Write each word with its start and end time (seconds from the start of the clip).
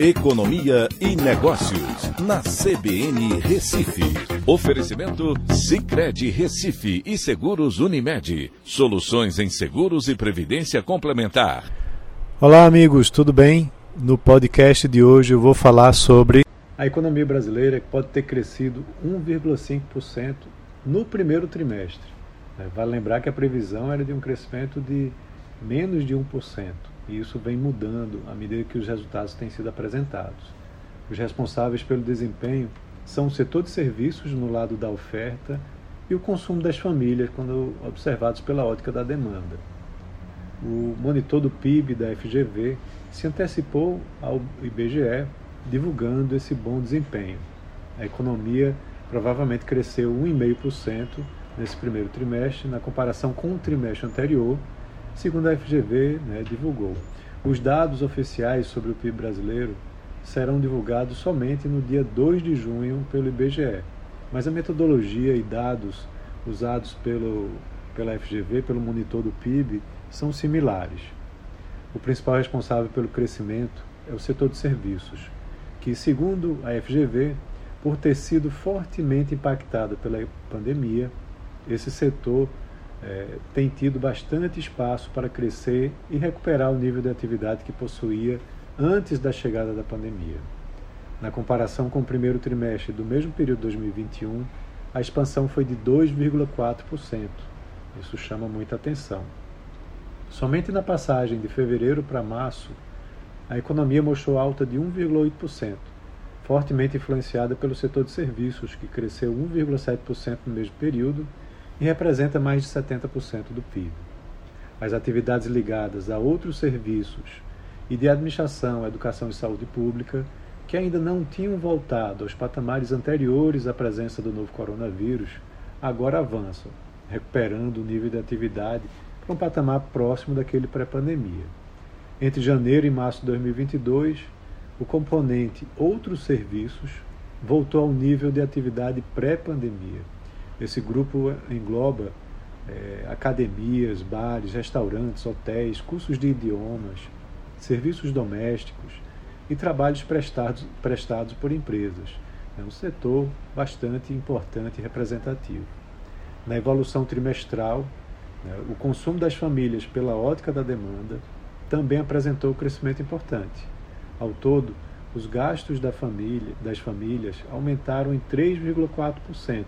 Economia 0.00 0.88
e 1.00 1.16
Negócios, 1.16 2.12
na 2.20 2.40
CBN 2.40 3.40
Recife. 3.40 4.04
Oferecimento 4.46 5.34
Cicred 5.52 6.30
Recife 6.30 7.02
e 7.04 7.18
Seguros 7.18 7.80
Unimed. 7.80 8.52
Soluções 8.62 9.40
em 9.40 9.50
seguros 9.50 10.06
e 10.06 10.14
previdência 10.14 10.80
complementar. 10.84 11.64
Olá, 12.40 12.64
amigos, 12.64 13.10
tudo 13.10 13.32
bem? 13.32 13.72
No 14.00 14.16
podcast 14.16 14.86
de 14.86 15.02
hoje 15.02 15.34
eu 15.34 15.40
vou 15.40 15.52
falar 15.52 15.92
sobre 15.92 16.44
a 16.78 16.86
economia 16.86 17.26
brasileira 17.26 17.80
que 17.80 17.88
pode 17.88 18.06
ter 18.06 18.22
crescido 18.22 18.86
1,5% 19.04 20.36
no 20.86 21.04
primeiro 21.04 21.48
trimestre. 21.48 22.08
Vale 22.72 22.92
lembrar 22.92 23.20
que 23.20 23.28
a 23.28 23.32
previsão 23.32 23.92
era 23.92 24.04
de 24.04 24.12
um 24.12 24.20
crescimento 24.20 24.80
de 24.80 25.10
menos 25.60 26.06
de 26.06 26.14
1%. 26.14 26.72
E 27.08 27.18
isso 27.18 27.38
vem 27.38 27.56
mudando 27.56 28.20
à 28.30 28.34
medida 28.34 28.64
que 28.64 28.78
os 28.78 28.86
resultados 28.86 29.34
têm 29.34 29.48
sido 29.50 29.68
apresentados. 29.68 30.52
Os 31.10 31.16
responsáveis 31.16 31.82
pelo 31.82 32.02
desempenho 32.02 32.68
são 33.06 33.26
o 33.26 33.30
setor 33.30 33.62
de 33.62 33.70
serviços 33.70 34.32
no 34.32 34.52
lado 34.52 34.76
da 34.76 34.90
oferta 34.90 35.58
e 36.10 36.14
o 36.14 36.20
consumo 36.20 36.60
das 36.60 36.78
famílias, 36.78 37.30
quando 37.34 37.74
observados 37.86 38.40
pela 38.40 38.64
ótica 38.64 38.92
da 38.92 39.02
demanda. 39.02 39.56
O 40.62 40.94
monitor 41.00 41.40
do 41.40 41.48
PIB 41.48 41.94
da 41.94 42.14
FGV 42.14 42.76
se 43.10 43.26
antecipou 43.26 44.00
ao 44.20 44.40
IBGE, 44.62 45.26
divulgando 45.70 46.34
esse 46.34 46.54
bom 46.54 46.80
desempenho. 46.80 47.38
A 47.98 48.04
economia 48.04 48.74
provavelmente 49.10 49.64
cresceu 49.64 50.12
1,5% 50.12 51.06
nesse 51.56 51.76
primeiro 51.76 52.08
trimestre, 52.08 52.68
na 52.68 52.78
comparação 52.78 53.32
com 53.32 53.54
o 53.54 53.58
trimestre 53.58 54.06
anterior, 54.06 54.58
segundo 55.18 55.48
a 55.48 55.56
FGV 55.56 56.20
né, 56.24 56.44
divulgou. 56.48 56.94
Os 57.44 57.58
dados 57.58 58.02
oficiais 58.02 58.68
sobre 58.68 58.92
o 58.92 58.94
PIB 58.94 59.16
brasileiro 59.16 59.74
serão 60.22 60.60
divulgados 60.60 61.18
somente 61.18 61.66
no 61.66 61.82
dia 61.82 62.04
2 62.04 62.40
de 62.40 62.54
junho 62.54 63.04
pelo 63.10 63.26
IBGE, 63.26 63.82
mas 64.32 64.46
a 64.46 64.50
metodologia 64.52 65.34
e 65.34 65.42
dados 65.42 66.06
usados 66.46 66.94
pelo, 67.02 67.50
pela 67.96 68.16
FGV, 68.16 68.62
pelo 68.62 68.80
monitor 68.80 69.22
do 69.22 69.32
PIB, 69.42 69.82
são 70.08 70.32
similares. 70.32 71.00
O 71.92 71.98
principal 71.98 72.36
responsável 72.36 72.88
pelo 72.88 73.08
crescimento 73.08 73.82
é 74.08 74.14
o 74.14 74.20
setor 74.20 74.48
de 74.48 74.56
serviços, 74.56 75.28
que, 75.80 75.96
segundo 75.96 76.60
a 76.62 76.80
FGV, 76.80 77.34
por 77.82 77.96
ter 77.96 78.14
sido 78.14 78.52
fortemente 78.52 79.34
impactado 79.34 79.96
pela 79.96 80.24
pandemia, 80.48 81.10
esse 81.68 81.90
setor 81.90 82.48
é, 83.02 83.38
tem 83.54 83.68
tido 83.68 83.98
bastante 83.98 84.58
espaço 84.58 85.10
para 85.10 85.28
crescer 85.28 85.92
e 86.10 86.16
recuperar 86.16 86.70
o 86.70 86.78
nível 86.78 87.00
de 87.00 87.08
atividade 87.08 87.64
que 87.64 87.72
possuía 87.72 88.40
antes 88.78 89.18
da 89.18 89.32
chegada 89.32 89.72
da 89.72 89.82
pandemia. 89.82 90.36
Na 91.20 91.30
comparação 91.30 91.90
com 91.90 92.00
o 92.00 92.04
primeiro 92.04 92.38
trimestre 92.38 92.92
do 92.92 93.04
mesmo 93.04 93.32
período 93.32 93.58
de 93.58 93.62
2021, 93.62 94.44
a 94.94 95.00
expansão 95.00 95.48
foi 95.48 95.64
de 95.64 95.76
2,4%. 95.76 97.28
Isso 98.00 98.16
chama 98.16 98.46
muita 98.48 98.76
atenção. 98.76 99.22
Somente 100.30 100.70
na 100.70 100.82
passagem 100.82 101.40
de 101.40 101.48
fevereiro 101.48 102.02
para 102.02 102.22
março, 102.22 102.70
a 103.48 103.56
economia 103.58 104.02
mostrou 104.02 104.38
alta 104.38 104.64
de 104.64 104.76
1,8%, 104.76 105.76
fortemente 106.44 106.96
influenciada 106.96 107.56
pelo 107.56 107.74
setor 107.74 108.04
de 108.04 108.10
serviços, 108.10 108.74
que 108.74 108.86
cresceu 108.86 109.32
1,7% 109.32 110.38
no 110.46 110.54
mesmo 110.54 110.74
período 110.78 111.26
e 111.80 111.84
representa 111.84 112.40
mais 112.40 112.62
de 112.62 112.68
70% 112.68 113.44
do 113.50 113.62
PIB. 113.62 113.90
As 114.80 114.92
atividades 114.92 115.46
ligadas 115.46 116.10
a 116.10 116.18
outros 116.18 116.58
serviços 116.58 117.42
e 117.90 117.96
de 117.96 118.08
administração, 118.08 118.86
educação 118.86 119.28
e 119.28 119.34
saúde 119.34 119.66
pública, 119.66 120.24
que 120.66 120.76
ainda 120.76 120.98
não 120.98 121.24
tinham 121.24 121.56
voltado 121.56 122.24
aos 122.24 122.34
patamares 122.34 122.92
anteriores 122.92 123.66
à 123.66 123.72
presença 123.72 124.20
do 124.20 124.32
novo 124.32 124.52
coronavírus, 124.52 125.30
agora 125.80 126.18
avançam, 126.18 126.70
recuperando 127.08 127.78
o 127.78 127.84
nível 127.84 128.10
de 128.10 128.18
atividade 128.18 128.84
para 129.24 129.32
um 129.32 129.36
patamar 129.36 129.80
próximo 129.92 130.34
daquele 130.34 130.66
pré-pandemia. 130.66 131.46
Entre 132.20 132.42
janeiro 132.42 132.86
e 132.86 132.90
março 132.90 133.20
de 133.20 133.26
2022, 133.26 134.18
o 134.78 134.84
componente 134.84 135.66
outros 135.76 136.24
serviços 136.24 136.90
voltou 137.42 137.82
ao 137.82 137.92
nível 137.92 138.30
de 138.30 138.40
atividade 138.40 139.02
pré-pandemia 139.14 140.02
esse 140.60 140.80
grupo 140.80 141.32
engloba 141.50 142.12
é, 142.68 143.06
academias, 143.10 144.02
bares, 144.02 144.52
restaurantes, 144.52 145.24
hotéis, 145.24 145.80
cursos 145.80 146.18
de 146.18 146.28
idiomas, 146.28 147.00
serviços 147.58 148.12
domésticos 148.12 148.92
e 149.48 149.56
trabalhos 149.56 150.02
prestados, 150.02 150.64
prestados 150.82 151.32
por 151.34 151.52
empresas. 151.52 152.14
É 152.58 152.62
um 152.62 152.70
setor 152.70 153.28
bastante 153.54 154.12
importante 154.12 154.78
e 154.78 154.82
representativo. 154.82 155.64
Na 156.46 156.56
evolução 156.56 157.04
trimestral, 157.04 157.84
né, 158.44 158.58
o 158.68 158.74
consumo 158.74 159.18
das 159.18 159.34
famílias 159.34 159.86
pela 159.86 160.14
ótica 160.14 160.52
da 160.52 160.62
demanda 160.62 161.18
também 161.68 161.98
apresentou 161.98 162.54
crescimento 162.54 163.02
importante. 163.02 163.64
Ao 164.18 164.30
todo, 164.30 164.74
os 165.14 165.26
gastos 165.26 165.78
da 165.80 165.92
família, 165.92 166.54
das 166.62 166.78
famílias 166.78 167.36
aumentaram 167.50 168.12
em 168.12 168.20
3,4%, 168.30 169.64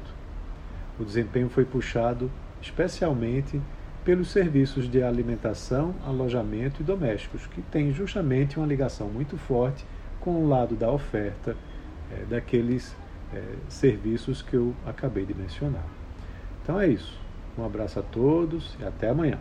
o 1.01 1.05
desempenho 1.05 1.49
foi 1.49 1.65
puxado 1.65 2.31
especialmente 2.61 3.61
pelos 4.05 4.31
serviços 4.31 4.91
de 4.91 5.03
alimentação, 5.03 5.95
alojamento 6.07 6.83
e 6.83 6.85
domésticos, 6.85 7.47
que 7.47 7.63
têm 7.63 7.93
justamente 7.93 8.59
uma 8.59 8.67
ligação 8.67 9.09
muito 9.09 9.37
forte 9.37 9.85
com 10.21 10.45
o 10.45 10.49
lado 10.49 10.75
da 10.75 10.91
oferta 10.91 11.57
é, 12.13 12.25
daqueles 12.25 12.95
é, 13.33 13.43
serviços 13.69 14.43
que 14.43 14.55
eu 14.55 14.75
acabei 14.87 15.25
de 15.25 15.35
mencionar. 15.35 15.85
Então 16.63 16.81
é 16.81 16.89
isso. 16.89 17.19
Um 17.59 17.65
abraço 17.65 17.99
a 17.99 18.03
todos 18.03 18.77
e 18.81 18.85
até 18.85 19.09
amanhã. 19.09 19.39